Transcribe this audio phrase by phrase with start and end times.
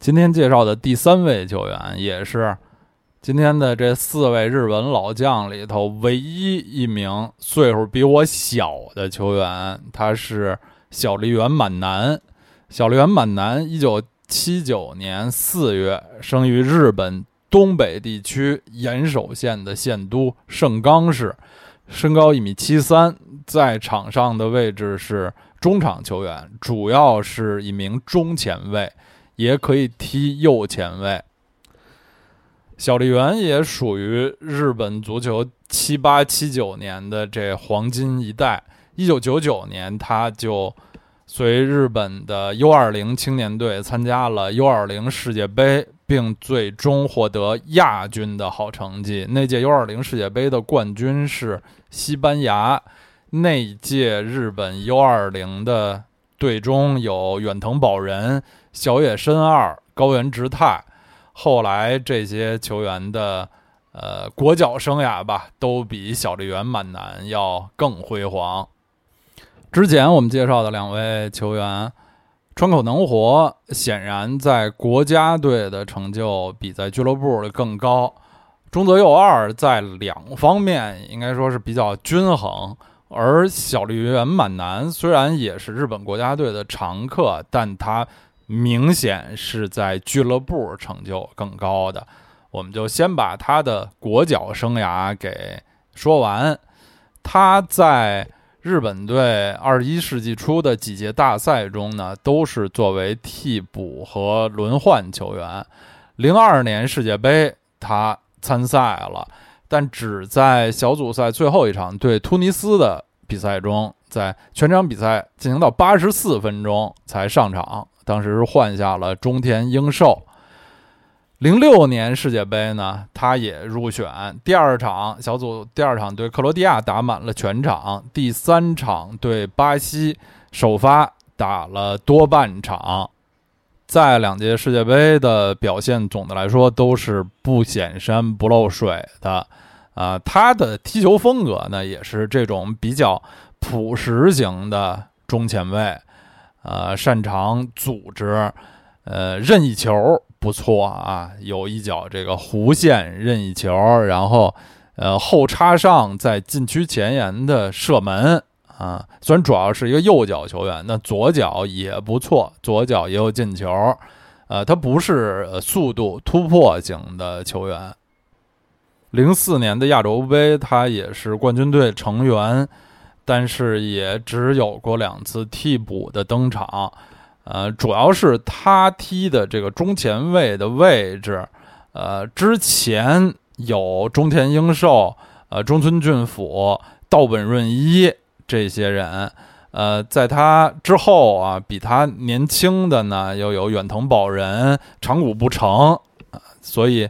[0.00, 2.56] 今天介绍的第三位球员，也是
[3.20, 10.58] 今天的这四位日本老将里头唯一一名岁数比我小的球员，他是
[10.90, 12.18] 小笠原满男。
[12.70, 21.36] 小笠原满男，一九七九年四月生于日本东北地区岩手县的县都盛冈市，
[21.88, 23.14] 身高一米七三，
[23.44, 25.30] 在场上的位置是
[25.60, 28.90] 中场球员，主要是一名中前卫。
[29.40, 31.22] 也可以踢右前卫。
[32.76, 38.62] 小笠原也属于日本足球七八七九年的这黄金一代。
[38.96, 40.74] 一九九九年，他就
[41.26, 49.26] 随日本的 U 二零青年队参加了 U 二零世界杯，并最终获得亚军的好成绩。
[49.30, 52.82] 那届 U 二零世界杯的冠军是西班牙。
[53.30, 56.04] 那届日本 U 二零的
[56.36, 58.42] 队中有远藤保人。
[58.72, 60.84] 小野伸二、高原直太，
[61.32, 63.48] 后来这些球员的
[63.92, 68.68] 呃国脚生涯吧，都比小笠原满男要更辉煌。
[69.72, 71.92] 之前我们介绍的两位球员，
[72.54, 78.14] 川口能活，显然在国家队的成就比在俱乐部的更高。
[78.70, 82.76] 中泽佑二在两方面应该说是比较均衡，
[83.08, 88.06] 而小笠原满男虽然也是日本国家队的常客，但他。
[88.52, 92.04] 明显是在俱乐部成就更高的，
[92.50, 95.62] 我们就先把他的国脚生涯给
[95.94, 96.58] 说完。
[97.22, 98.28] 他在
[98.60, 105.64] 日本队二十一世纪初的几届大赛中呢，都是作为替补和轮换球员。
[106.16, 109.28] 零二年世界杯他参赛了，
[109.68, 117.86] 但只在小组赛最后一场对突尼斯的比赛中，在全场比赛进行到八十四分钟才上场。
[118.04, 120.22] 当时是换下了中田英寿。
[121.38, 124.06] 零六年世界杯呢，他也入选。
[124.44, 130.18] 第二场小组第二场对克罗地亚打满了全场，第三场对巴西
[130.52, 133.08] 首发打了多半场。
[133.86, 139.46] 在两届世界杯的表现，总的来说都是不显山不漏水的。
[139.94, 143.22] 啊，他的踢球风格呢，也是这种比较
[143.58, 145.96] 朴实型的中前卫。
[146.62, 148.52] 呃，擅长组织，
[149.04, 154.54] 呃，任意球不错啊，有一脚这个弧线任意球，然后
[154.96, 158.42] 呃后插上在禁区前沿的射门
[158.76, 159.06] 啊。
[159.22, 163.96] 虽然主要是一个右脚球员，那左脚也不错，左脚也有进球。
[164.48, 167.94] 呃，他不是速度突破型的球员。
[169.12, 172.68] 零四年的亚洲杯，他也是冠军队成员。
[173.30, 176.92] 但是也只有过两次替补的登场，
[177.44, 181.46] 呃，主要是他踢的这个中前卫的位置，
[181.92, 185.14] 呃，之前有中田英寿、
[185.48, 188.12] 呃中村俊辅、道本润一
[188.48, 189.30] 这些人，
[189.70, 195.96] 呃，在他之后啊，比他年轻的呢又有远藤保人、长谷不成，
[196.60, 197.08] 所以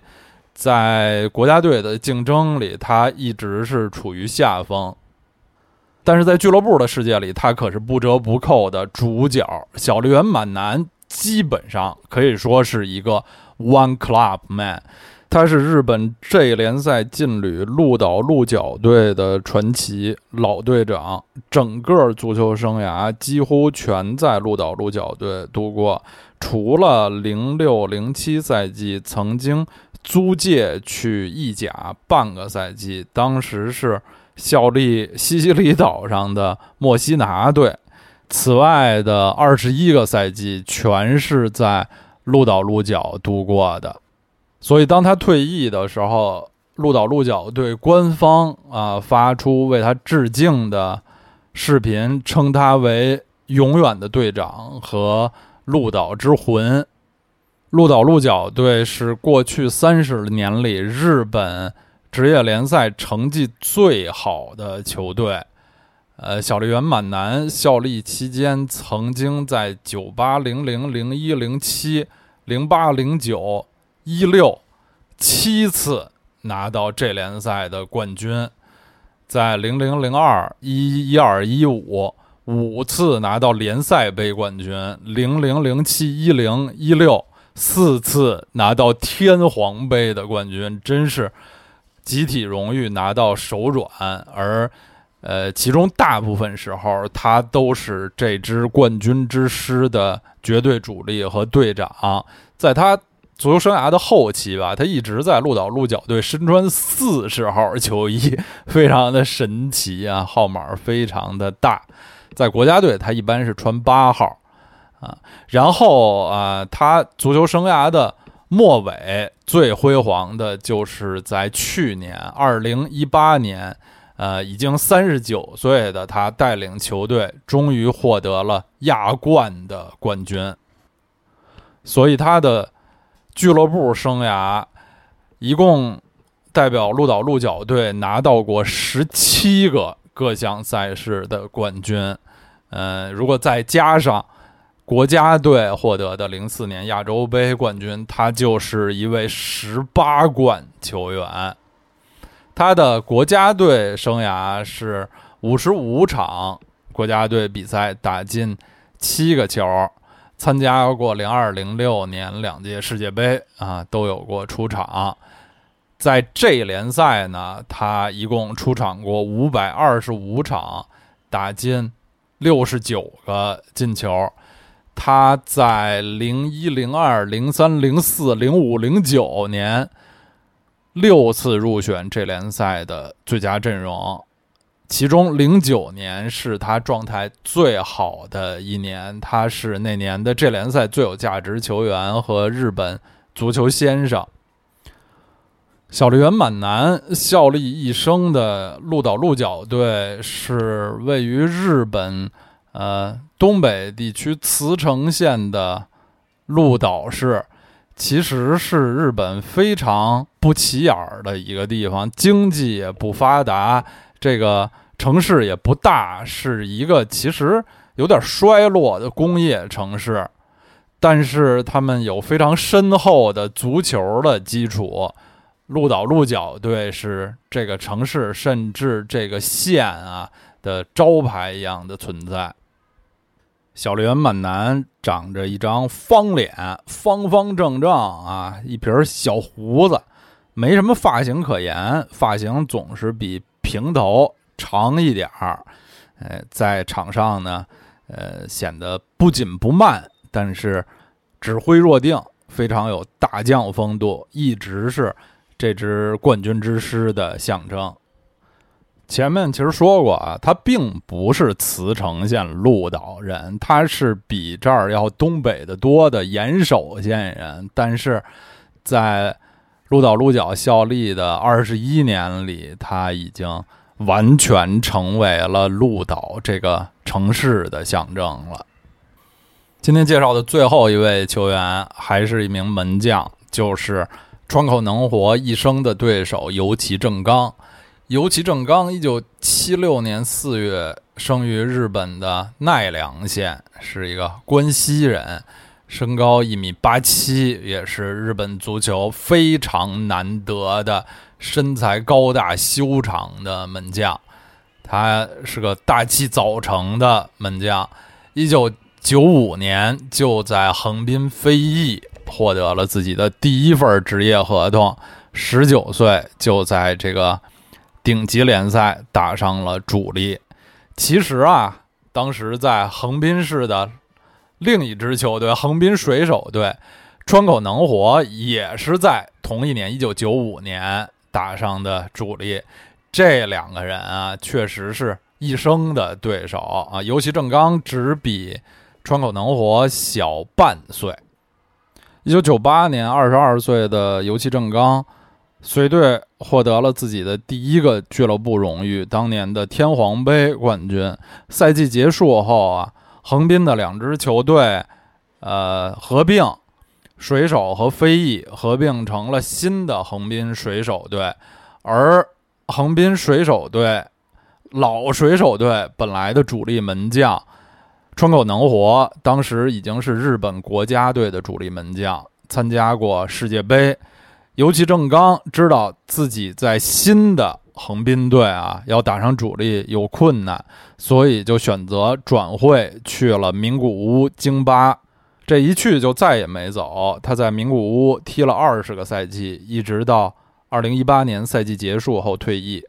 [0.53, 4.95] 在国家队的竞争里，他一直是处于下风。
[6.03, 9.45] 但是在俱乐部的世界里，他可是不折不扣的主角。
[9.75, 13.23] 小笠原满男基本上可以说是一个
[13.59, 14.83] one club man，
[15.29, 26.03] 他是日本 J 联赛劲旅鹿岛鹿角队的传奇老队长，整个足球生涯几乎全在鹿岛鹿角队度过，
[26.41, 29.67] 除了零六零七赛季曾经
[30.03, 34.01] 租借去意甲半个赛季，当时是。
[34.41, 37.77] 效力西西里岛上的墨西拿队，
[38.31, 41.87] 此外的二十一个赛季全是在
[42.25, 44.01] 鹿岛鹿角度过的。
[44.61, 51.03] 所以，当他退役的时候，鹿岛鹿角队官方啊发出为他致敬的
[51.53, 55.31] 视频，称他为永远的队长和
[55.67, 56.87] 鹿岛之魂。
[57.69, 61.73] 鹿岛鹿角队是过去三十年里日本。
[62.13, 65.41] 职业联赛成绩最好的球队，
[66.17, 72.07] 呃，小笠原满男效力期间，曾经在九八、零零、零一、零七、
[72.47, 73.65] 零八、零九、
[74.03, 74.61] 一六
[75.17, 76.11] 七次
[76.43, 78.49] 拿到这联赛的冠军，
[79.29, 82.13] 在零零、零二、一一二、一五
[82.47, 87.25] 五次拿到联赛杯冠军，零零、零七、一零、一六
[87.55, 91.31] 四次拿到天皇杯的冠军，真是。
[92.11, 93.89] 集体荣誉拿到手软，
[94.35, 94.69] 而，
[95.21, 102.27] 呃，其中大部分时候他都是这支冠军之师的绝对主力和队长。
[102.59, 102.97] 在他
[103.37, 108.37] 足球生涯的后期吧，他一直在鹿岛鹿角队身穿四十号球衣，
[108.67, 111.81] 非常的神奇啊，号码非常的大。
[112.35, 114.41] 在国家队，他一般是穿八号
[114.99, 115.17] 啊。
[115.47, 118.13] 然后啊，他足球生涯的
[118.49, 123.77] 末尾最辉煌的就是在去年二零一八年，
[124.15, 130.55] 呃，已经三十九岁的他带领球队终于获得了亚冠的冠军。
[131.83, 132.71] 所以他的
[133.35, 134.65] 俱乐部生涯
[135.41, 136.01] 一共
[136.53, 142.17] 代表鹿岛鹿角队拿到过十七个各项赛事的冠军。
[142.69, 144.25] 嗯，如果再加上
[144.91, 151.57] 国家队获得的零四年亚洲杯冠军，他就是一位十八冠球员。
[152.57, 155.09] 他的国家队生涯是
[155.43, 156.59] 五十五场
[156.93, 158.59] 国家队比赛打进
[158.99, 159.65] 七个球。
[160.37, 165.17] 参加过零二零六年两届世界杯啊，都有过出场。
[165.99, 170.85] 在这联赛呢，他一共出场过五百二十五场，
[171.29, 171.93] 打进
[172.39, 174.33] 六十九个进球。
[175.03, 179.89] 他在零一零二零三零四零五零九年
[180.93, 184.23] 六次入选这联赛的最佳阵容。
[184.91, 193.01] 其中，零九年是他状态最好的一年，他是那年的这联赛最有价值球员和日本
[193.35, 194.27] 足球先生。
[195.89, 202.31] 小笠原满男效力一生的鹿岛鹿角队是位于日本
[202.73, 205.87] 呃东北地区茨城县的
[206.47, 207.45] 鹿岛市，
[207.97, 213.85] 其实是日本非常不起眼儿的一个地方，经济也不发达。
[214.19, 217.65] 这个城市也不大，是一个其实
[217.95, 220.29] 有点衰落的工业城市，
[220.99, 225.11] 但是他们有非常深厚的足球的基础。
[225.69, 230.29] 鹿岛鹿角队是这个城市甚至这个县啊
[230.63, 232.53] 的招牌一样的存在。
[233.75, 236.55] 小笠原满男长着一张方脸，
[236.87, 240.01] 方方正正啊，一撇小胡子，
[240.55, 243.43] 没什么发型可言，发型总是比。
[243.63, 245.65] 平头长一点儿，
[246.19, 247.65] 呃，在场上呢，
[248.09, 250.85] 呃，显得不紧不慢，但是
[251.41, 255.15] 指挥若定，非常有大将风度，一直是
[255.57, 257.95] 这支冠军之师的象征。
[259.11, 268.25] 前面其实说过啊，他并不是茨城县鹿岛人，他是比这儿要东北的多的岩手县人，但是
[268.83, 269.37] 在。
[269.91, 273.61] 鹿岛鹿角效力的二十一年里，他已经
[273.97, 278.65] 完全成为了鹿岛这个城市的象征了。
[279.81, 284.07] 今天介绍的最后一位球员，还是一名门将，就是
[284.47, 287.53] 川口能活一生的对手游崎正刚。
[288.11, 295.45] 尤其正刚，一九七六年四月生于日本的奈良县，是一个关西人。
[295.87, 301.07] 身高一米八七，也是日本足球非常难得的
[301.39, 304.21] 身材高大修长的门将。
[304.83, 307.89] 他是个大器早成的门将。
[308.35, 308.69] 一九
[309.01, 314.99] 九五年就在横滨飞翼获得了自己的第一份职业合同，
[315.33, 317.41] 十九岁就在这个
[318.03, 320.41] 顶级联赛打上了主力。
[320.97, 323.91] 其实啊，当时在横滨市的。
[324.59, 326.77] 另一支球队横滨水手队，
[327.25, 332.61] 川口能活也是在同一年，一九九五年打上的主力。
[333.11, 336.59] 这两个人啊，确实是一生的对手
[336.93, 337.03] 啊。
[337.03, 338.61] 尤其正刚只比
[339.03, 341.17] 川口能活小半岁。
[342.25, 345.03] 一九九八年，二十二岁的尤其正刚
[345.63, 351.17] 随队获得了自己的第一个俱乐部荣誉——当年的天皇杯冠军。
[351.49, 352.93] 赛季结束后啊。
[353.23, 354.83] 横滨的两支球队，
[355.41, 356.43] 呃，合并，
[357.19, 361.33] 水手和飞翼合并成了新的横滨水手队，
[361.83, 362.27] 而
[362.69, 364.03] 横滨水手队
[364.71, 367.41] 老水手队本来的主力门将
[368.17, 373.97] 川口能活，当时已经是日本国家队的主力门将，参加过世界杯。
[374.61, 377.61] 尤其正刚知道自己在新的。
[377.73, 380.63] 横滨队啊，要打上主力有困难，
[380.99, 384.99] 所以就选择转会去了名古屋京巴。
[385.47, 387.19] 这一去就再也没走。
[387.23, 390.35] 他在名古屋踢了二十个赛季，一直到
[390.69, 392.83] 二零一八年赛季结束后退役。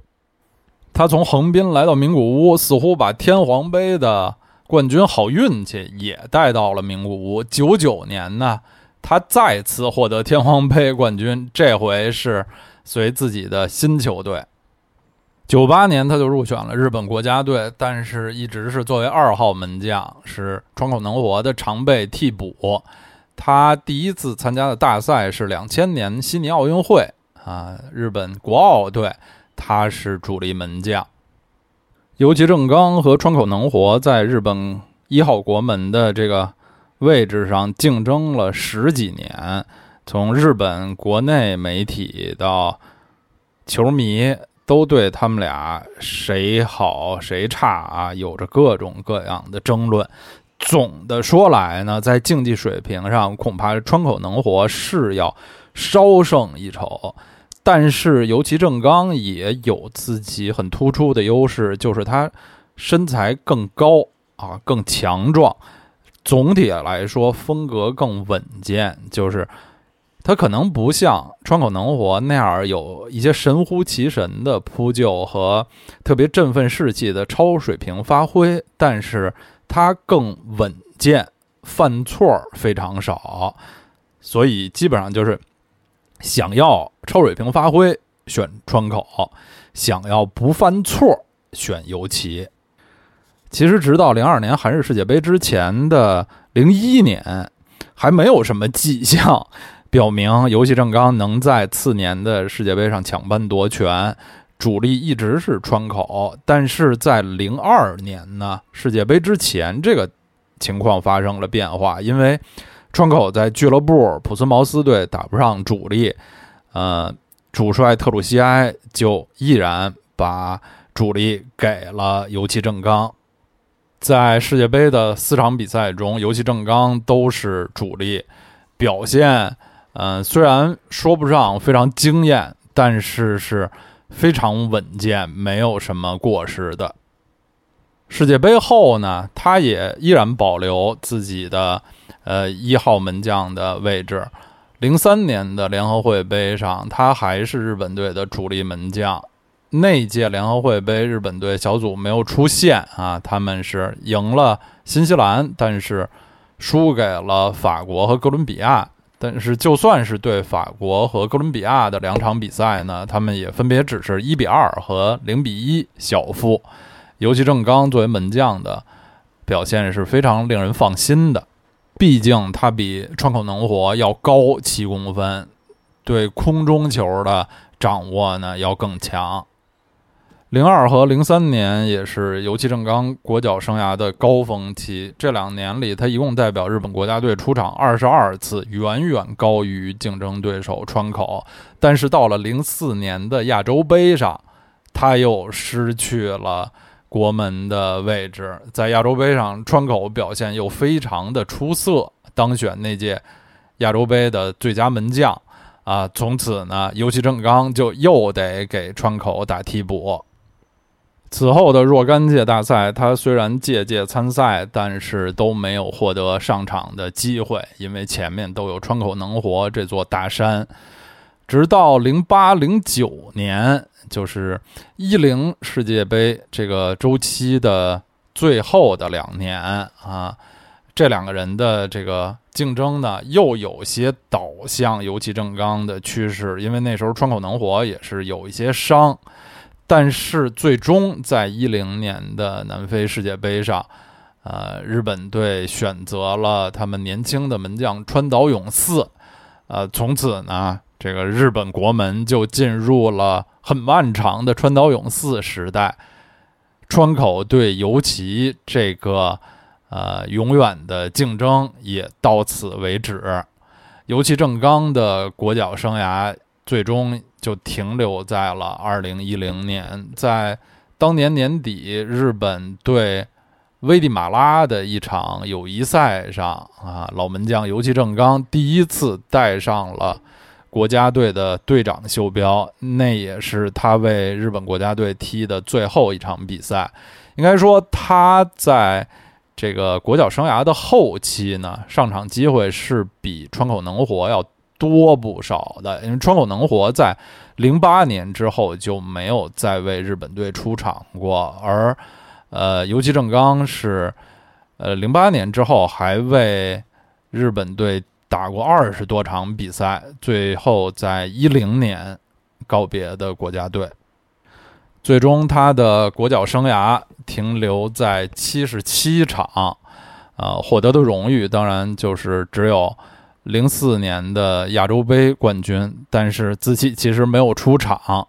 [0.92, 4.36] 他从横滨来到名古屋，似乎把天皇杯的
[4.68, 7.42] 冠军好运气也带到了名古屋。
[7.42, 8.60] 九九年呢，
[9.01, 12.46] 他再次获得天皇杯冠军， 这回是
[12.84, 14.43] 随自己的新球队。
[15.48, 22.81] 九八年他就入选了日本国家队，但是一直是作为二号门将，是川口能活的常备替补。
[23.36, 27.05] 他第一次参加的大赛是两千年悉尼奥运会
[27.43, 29.13] 啊，日本国奥队，
[29.55, 31.05] 他是主力门将。
[32.17, 36.53] 尤其正刚和川口能活在日本一号国门的这个
[37.01, 39.65] 位置上竞争了十几年，
[40.05, 42.79] 从日本国内媒体到
[43.65, 44.36] 球迷
[44.67, 50.08] 都对他们俩谁好谁差啊，有着各种各样的争论。
[50.60, 55.36] 总的说来呢，在竞技水平上，恐怕川口能活是要
[55.74, 57.15] 稍胜一筹。
[57.63, 62.29] 但是尤其正刚也有自己很突出的优势，就是他
[62.75, 64.05] 身材更高
[64.36, 65.55] 啊，更强壮。
[66.32, 68.98] 总体来说，风格更稳健。
[69.12, 69.46] 就是
[70.24, 75.68] 他可能不像川口能活那样有一些神乎其神的扑救和
[76.06, 79.34] 特别振奋士气的超水平发挥，但是
[79.68, 81.28] 他更稳健，
[81.64, 83.54] 犯错非常少，
[84.22, 85.38] 所以基本上就是。
[86.22, 89.02] 想要超水平发挥，选川口；
[89.74, 92.48] 想要不犯错，选尤其。
[93.51, 97.51] 其实，直到零二年韩日世界杯之前的零一年，
[97.93, 99.46] 还没有什么迹象
[99.89, 104.15] 表明游戏正刚能在次年的世界杯上抢班夺权。
[104.58, 110.10] 主力一直是川口，但是在零二年呢世界杯之前，这个
[110.60, 112.39] 情况发生了变化，因为。
[112.93, 116.13] 川口在俱乐部普斯茅斯队打不上主力，
[116.74, 117.10] 呃，
[117.53, 120.60] 主帅特鲁西埃就毅然把
[120.93, 123.10] 主力给了游戏正刚。
[124.01, 128.25] 在世界杯的四场比赛中，尤其正刚都是主力，
[128.75, 129.55] 表现，
[129.93, 133.72] 嗯，虽然说不上非常惊艳，但是是
[134.10, 136.96] 非常稳健，没有什么过失的。
[138.10, 141.81] 世界杯后呢，他也依然保留自己的。
[142.24, 144.27] 呃，一号门将的位置，
[144.77, 149.20] 零三年的联合会杯上，他还是日本队的主力门将。
[149.74, 156.10] 那届联合会杯，日本队小组没有出线啊，他们是赢了新西兰，但是
[156.60, 158.90] 输给了法国和哥伦比亚。
[159.18, 166.62] 但是就算是对法国和哥伦比亚的两场比赛呢，他们也分别只是一比二和零比一小负。
[167.20, 168.84] 尤其正刚作为门将的
[169.46, 171.48] 表现是非常令人放心的。
[171.98, 175.48] 毕竟他比川口能活要高七公分，
[176.04, 177.48] 对空中球的
[177.80, 179.46] 掌握呢要更强。
[180.51, 191.48] 零二和零三年也是尤其正刚国脚生涯的高峰期，这两年里他一共代表日本国家队出场二十二次，远远高于竞争对手川口。
[191.79, 194.38] 但是到了零四年的亚洲杯上，
[194.93, 196.70] 他又失去了。
[197.08, 203.22] 国门的位置在亚洲杯上，川口表现又非常的出色，当选那届
[203.77, 205.41] 亚洲杯的最佳门将
[205.86, 206.10] 啊！
[206.13, 210.25] 从此呢，尤其正刚就又得给川口打替补。
[211.32, 220.68] 此后的若干届大赛，他虽然届届参赛，但是都没有获得上场的机会，因为前面都有川口能活这座大山。
[221.48, 223.84] 直到零八零九年。
[224.10, 224.60] 就是
[224.98, 228.02] 一零世界杯这个周期的
[228.36, 230.36] 最后的两年啊，
[230.94, 236.62] 这两个人的这个竞争呢，又有些导向尤其正刚的趋势。
[236.62, 239.18] 因为那时候川口能活也是有一些伤，
[239.92, 243.86] 但是最终在一零年的南非世界杯上，
[244.44, 249.06] 呃，日本队选择了他们年轻的门将川岛永嗣，
[249.68, 250.80] 呃，从此呢。
[250.98, 255.98] 这个日本国门就进入了很漫长的川岛永嗣时代，
[256.88, 259.38] 川口对游骑这个
[259.90, 263.44] 呃永远的竞争也到此为止，
[264.06, 266.34] 尤其正刚的国脚生涯
[266.66, 270.58] 最终就停留在了二零一零年，在
[270.98, 273.26] 当年年底日本对
[273.82, 280.22] 危地马拉的一场友谊赛上啊，老门将游骑正刚第一次带上了。
[280.70, 286.90] 国家队的队长袖标，那也是他为日本国家队踢的最后一场比赛。
[287.36, 289.06] 应该说，他在
[289.54, 294.42] 这个国脚生涯的后期呢，上场机会是比川口能活要
[294.90, 296.04] 多不少的。
[296.04, 297.16] 因为川口能活在
[297.58, 301.96] 零八年之后就没有再为日本队出场过，而
[302.50, 304.12] 呃，尤其正刚是
[304.78, 306.84] 呃，零八年之后还为
[307.30, 312.18] 日本队打过二十多场比赛，最后在一零年
[312.66, 313.88] 告别的国家队。
[315.04, 319.78] 最终，他的国脚生涯停留在七十七场，
[320.36, 322.96] 啊，获得的荣誉当然就是只有
[323.44, 328.28] 零四年的亚洲杯冠军，但是自己其实没有出场。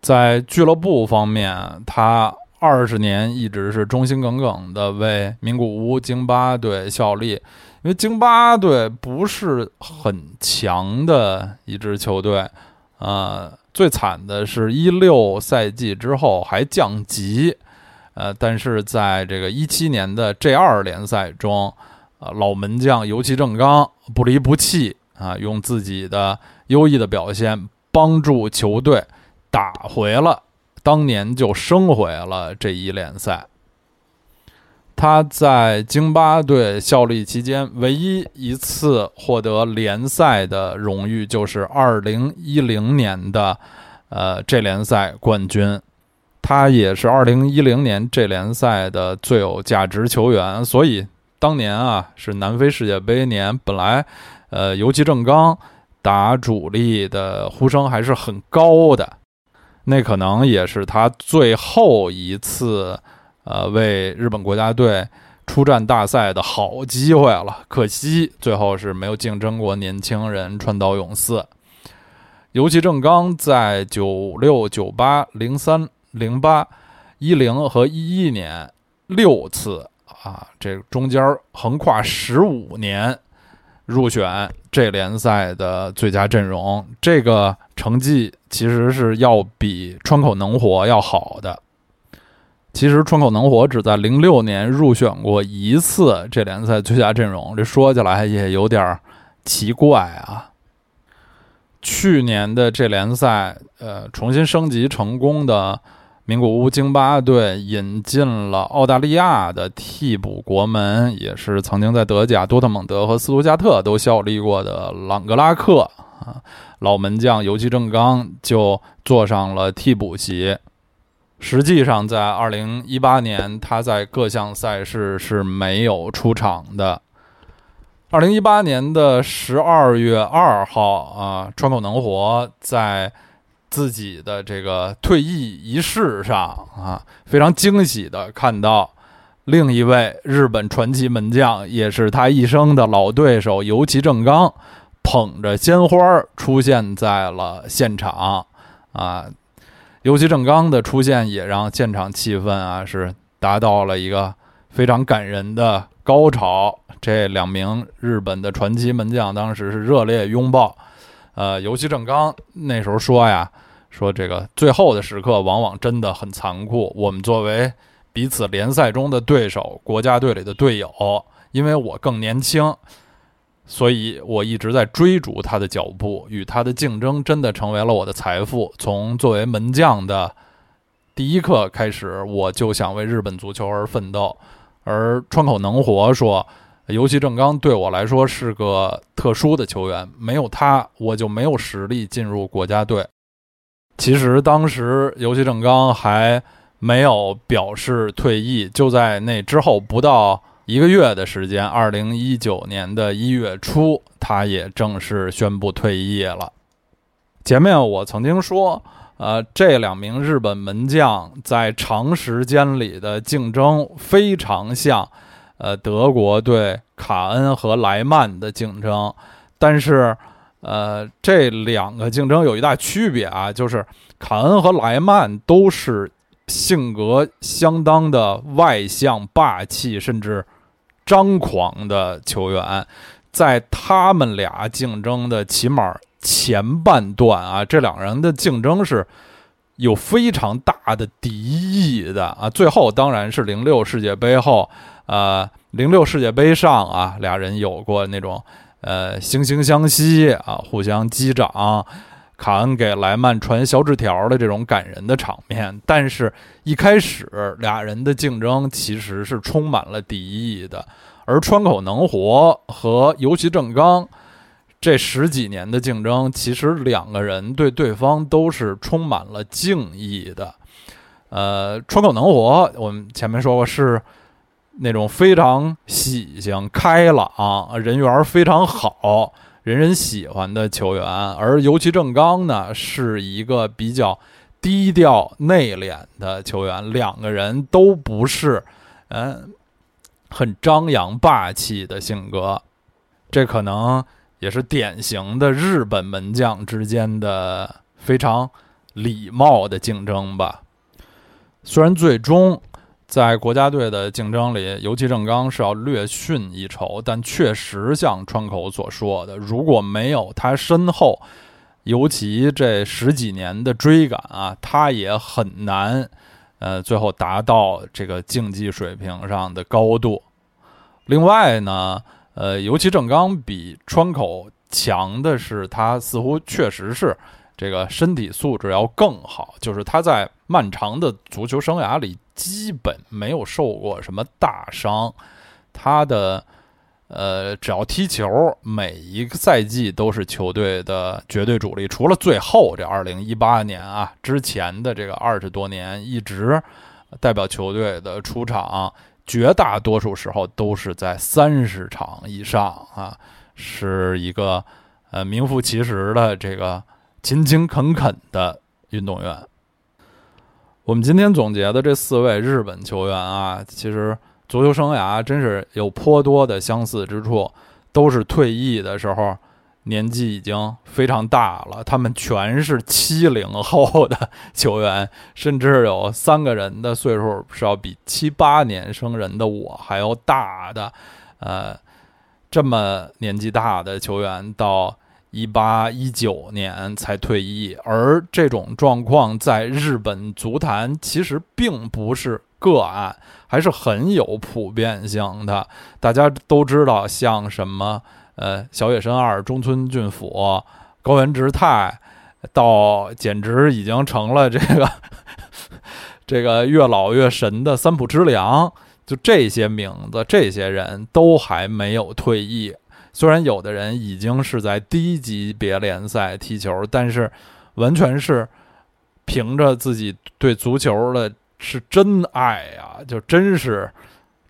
[0.00, 2.34] 在俱乐部方面，他。
[2.58, 7.40] 二十年一直是忠心耿耿的为名古屋京巴队效力，因
[7.82, 12.48] 为京巴队不是很强的一支球队，
[12.98, 17.54] 呃，最惨的是一六赛季之后还降级，
[18.14, 21.72] 呃，但是在这个一七年的 J 二联赛中，
[22.18, 29.04] 啊，老门将尤其正刚不离不弃啊，用自己的优异的表现帮助球队
[29.50, 30.42] 打回了。
[30.82, 33.46] 当年就升回了这一联赛。
[34.94, 43.58] 他在京巴队效力期间，唯一一次获得联赛的荣誉就是二零一零年的
[44.08, 45.78] 呃这联赛冠军。
[46.40, 50.64] 他也是二零一零年这联赛的最有价值球员。
[50.64, 51.06] 所以
[51.38, 54.04] 当年啊是南非世界杯年，本来
[54.50, 55.58] 呃尤其正刚
[56.02, 59.18] 打主力的呼声还是很高的。
[59.84, 62.98] 那可能也是他最后一次，
[63.44, 65.06] 呃，为日本国家队
[65.46, 67.58] 出战大赛的好机会了。
[67.68, 71.44] 可惜最后是没有竞争过年轻人川岛永嗣。
[72.50, 76.66] 尤其正刚在九六、九八、零三、零八、
[77.18, 78.72] 一零和一一年
[79.06, 79.88] 六次
[80.26, 83.18] 啊，这中间横跨十五年。
[83.86, 91.62] 入选这联赛的最佳阵容，这个成绩其实是要比川口能活要好的。
[92.72, 98.98] 其实川口能活只在零六年入选过一次这联赛最佳阵容，这说起来也有点
[99.44, 100.50] 奇怪啊。
[101.80, 105.80] 去年的这联赛，呃，重新升级成功的。
[106.28, 116.42] 名古屋京巴队引进了澳大利亚的替补国门，也是曾经在德甲多特蒙德和斯图加特都效力过的朗格拉克啊，
[116.80, 120.58] 老门将尤其正刚就坐上了替补席。
[121.38, 127.00] 实际上，在2018年，他在各项赛事是没有出场的。
[128.10, 133.12] 2018年的12月2号啊，川口能活在。
[133.76, 138.90] 自己的这个退役仪式上啊，非常惊喜的看到
[139.44, 144.50] 另一位日本传奇门将，也是他一生的老对手游其正刚，
[145.02, 145.98] 捧着鲜花
[146.38, 148.46] 出现在了现场
[148.92, 149.26] 啊。
[150.04, 154.34] 游其正刚的出现也让现场气氛啊是达到了一个
[154.70, 156.78] 非常感人的高潮。
[157.02, 160.74] 这两名日本的传奇门将当时是热烈拥抱。
[161.34, 163.50] 呃，尤其正刚那时候说呀。
[163.96, 166.92] 说这个最后的时刻往往真的很残酷。
[166.94, 167.72] 我们作为
[168.12, 170.92] 彼此联赛中的对手，国家队里的队友，
[171.52, 172.76] 因为我更年轻，
[173.64, 178.70] 所以我一直在追逐他的脚步，与他的竞争真的成为了我的财富。
[178.76, 180.36] 从作为门将的
[181.14, 184.36] 第一刻开始，我就想为日本足球而奋斗。
[184.84, 186.46] 而川口能活说，
[186.88, 193.06] 尤其正刚对我来说是个特殊的球员，没有他，我就没有实力进入国家队。
[193.98, 196.42] 其实当时游戏正刚还
[196.78, 206.52] 没有表示退役，就在那之后不到一个月的时间，二零一九年的一月初，他也正式宣布退役了。
[207.44, 208.82] 前面我曾经说，
[209.16, 215.08] 呃，这两名日本门将在长时间里的竞争非常像，
[215.56, 219.14] 呃，德国对卡恩和莱曼的竞争，
[219.58, 220.16] 但是。
[220.60, 223.86] 呃，这两个竞争有一大区别啊，就是
[224.18, 226.10] 卡恩和莱曼都是
[226.48, 230.44] 性格相当的外向、霸气，甚至
[231.04, 232.84] 张狂的球员。
[233.30, 239.06] 在他们俩竞争的起码前半段啊，这两人的竞争是
[239.76, 242.50] 有非常大的敌意的啊。
[242.50, 244.68] 最后当然是零六世界杯后，
[245.04, 248.42] 呃，零六世界杯上啊，俩人有过那种。
[248.86, 251.84] 呃，惺惺相惜啊，互相击掌，
[252.36, 255.80] 卡恩给莱曼传小纸条的这种感人的场面。
[255.84, 260.86] 但是，一开始俩人的竞争其实是充满了敌意的。
[261.24, 264.08] 而川口能活和尤其正刚
[264.80, 270.54] 这十几年的竞争，其实两个人对对方都是充满了敬意的。
[271.30, 274.00] 呃，川口能活，我们前面说过是
[274.78, 284.18] 那种非常喜庆、开朗、人缘非常好、人人喜欢的球员，而尤其正刚呢，是一个比较
[284.60, 286.92] 低调内敛的球员。
[286.92, 288.62] 两个人都不是，
[289.08, 289.50] 嗯，
[290.28, 292.60] 很张扬霸气的性格，
[293.30, 294.04] 这可能
[294.40, 298.50] 也是典型的日本门将之间的非常
[298.92, 300.60] 礼貌的竞争吧。
[301.62, 302.60] 虽然最终。
[303.06, 311.20] 在国家队的竞争里，尤其郑刚是要略逊一筹，但确实像川口所说的，如果没有他身后
[311.84, 316.10] 尤其这十几年的追赶啊，他也很难，
[316.58, 320.20] 呃，最后达到这个竞技水平上的高度。
[321.04, 322.02] 另外呢，
[322.34, 327.16] 呃，尤其郑刚比川口强的是，他似乎确实是
[327.56, 332.18] 这个身体素质要更好，就是他在漫长的足球生涯里。
[332.36, 335.10] 基本没有受过什么大伤，
[335.72, 336.44] 他的
[337.08, 338.28] 呃，只要踢球，
[338.60, 341.88] 每一个赛季都是球队的绝对主力。
[341.88, 346.62] 除了最后这二零一八年啊，之前的这个二十多年，一直
[347.20, 348.92] 代表球队的出场，
[349.26, 353.18] 绝大多数时候都是在三十场以上啊，
[353.54, 354.62] 是一个
[355.10, 356.82] 呃名副其实的这个
[357.22, 359.42] 勤勤恳恳的运动员。
[360.86, 364.16] 我们今天总结的这四位日本球员啊，其实
[364.48, 367.50] 足球生涯真是有颇多的相似之处，
[367.90, 369.36] 都是退役的时候
[369.82, 371.82] 年纪已经非常大了。
[371.82, 380.92] 他们全是七零后的球员，甚至有三个人的岁数是要比七八年生人的我还要大的。
[381.40, 381.76] 呃，
[382.48, 384.96] 这么年纪大的球员到。
[385.30, 393.14] 一八一九年才退役，而这种状况在日本足坛其实并不是个案，
[393.46, 395.68] 还是很有普遍性的。
[396.00, 398.00] 大家都知道，像什么
[398.36, 400.62] 呃小野伸二、中村俊辅、
[401.02, 402.00] 高原直太，
[402.52, 404.90] 到简直已经成了这个
[406.26, 408.72] 这个越老越神的三浦知良，
[409.04, 412.74] 就这些名字，这些人都还没有退役。
[413.16, 417.32] 虽然有的人已经是在低级别联赛踢球，但是
[417.76, 418.46] 完全是
[419.24, 423.90] 凭着自己对足球的是真爱呀，就真是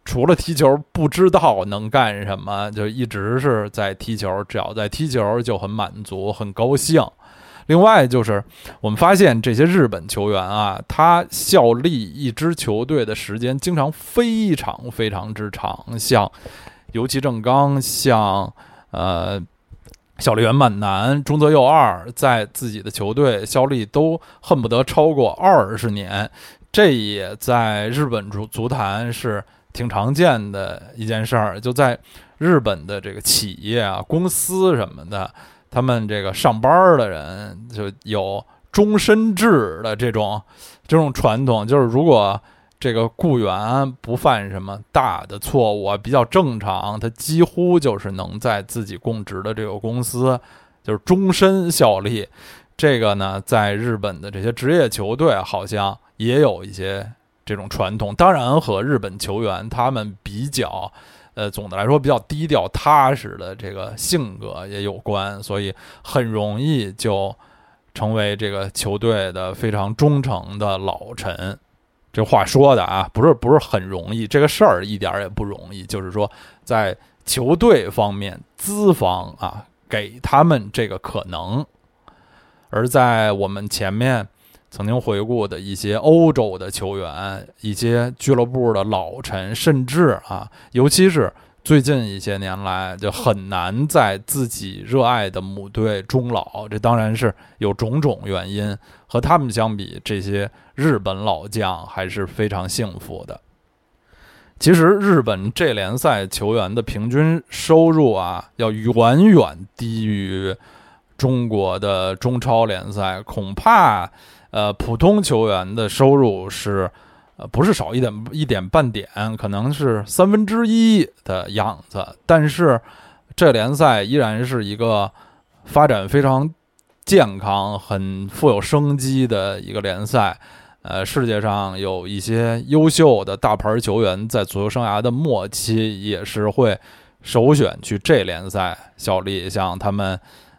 [0.04, 7.00] 除了踢球不知道能干什么，就一直是在踢球，只要在踢球就很满足、很高兴。
[7.68, 8.42] 另外就是
[8.80, 16.28] 我们发现这些日本球员啊，他效力一支球队的时间经常非常非常之长，像。
[16.92, 18.52] 尤其正刚像
[18.90, 19.40] 呃
[20.18, 26.30] 小笠原满男、中泽佑二，在自己的球队效力都恨不得超过二十年，
[26.72, 31.60] 这也在日本足足坛是挺常见的一件事儿。
[31.60, 31.98] 就在
[32.38, 35.30] 日本的这个企业啊、公司什么的，
[35.70, 40.40] 他们这个上班的人就有终身制的这种
[40.86, 42.40] 这种传统，就是如果。
[42.78, 47.00] 这个雇员不犯什么大的错误，比较正常。
[47.00, 50.38] 他几乎就是能在自己供职的这个公司，
[50.82, 52.28] 就是终身效力。
[52.76, 57.10] 这个呢，在日本的这些职业球队好像也有一些
[57.46, 58.14] 这种传统。
[58.14, 60.92] 当然，和日本球员他们比较，
[61.32, 67.34] 呃，总的来说比较低调踏实的这个性格也有关，所以很容易就
[67.94, 71.58] 成为这个球队的非常忠诚的老臣。
[72.16, 75.84] 这话说的啊，不是不是很容易，这个事儿一点也不容易。
[75.84, 76.30] 就是说，
[76.64, 81.62] 在球队方面，资方啊给他们这个可能；
[82.70, 84.26] 而在我们前面
[84.70, 91.30] 曾经回顾的一些欧洲的球员、一些俱乐部的老臣，甚至啊，尤其是。
[91.66, 98.78] 最近一些年来，就很难在自己热爱的母队终老，这当然是有种种原因。
[99.08, 103.40] 和他们相比，这些日本老将还是非常幸福的。
[104.60, 110.54] 其实，日本这联赛球员的平均收入啊，要远远低于
[111.18, 114.08] 中国的中超联赛，恐怕
[114.52, 116.88] 呃，普通球员的收入是。
[117.38, 122.16] 呃，不是少一点一点半点，可能是三分之一的样子。
[122.24, 122.80] 但是，
[123.34, 125.12] 这联赛依然是一个
[125.64, 126.50] 发展非常
[127.04, 130.38] 健康、很富有生机的一个联赛。
[130.80, 136.78] 呃，世界上有一些优秀的大牌球员，在足球生涯的末期也是会
[137.20, 139.50] 首选去这联赛效力。
[139.50, 140.18] 像他们，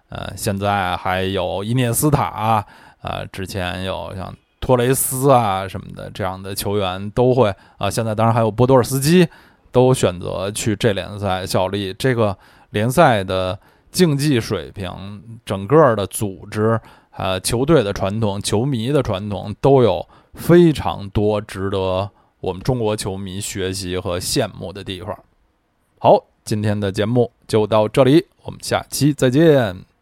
[0.10, 2.64] 呃，现在还有伊涅斯塔，
[3.02, 4.32] 呃，之前有像。
[4.68, 9.26] 托雷斯啊什么的这样的球员都会啊，现在当然还有波多尔斯基
[9.72, 11.96] 都选择去这联赛效力。
[11.98, 12.38] 这个
[12.72, 13.58] 联赛的
[13.92, 16.78] 竞技水平、整个的组织、
[17.16, 22.10] 呃球队的传统、球迷的传统，都有非常多值得
[22.42, 25.18] 我们中国球迷学习和羡慕的地方。
[26.00, 29.97] 好，今天的节目就到这里，我们下期再见。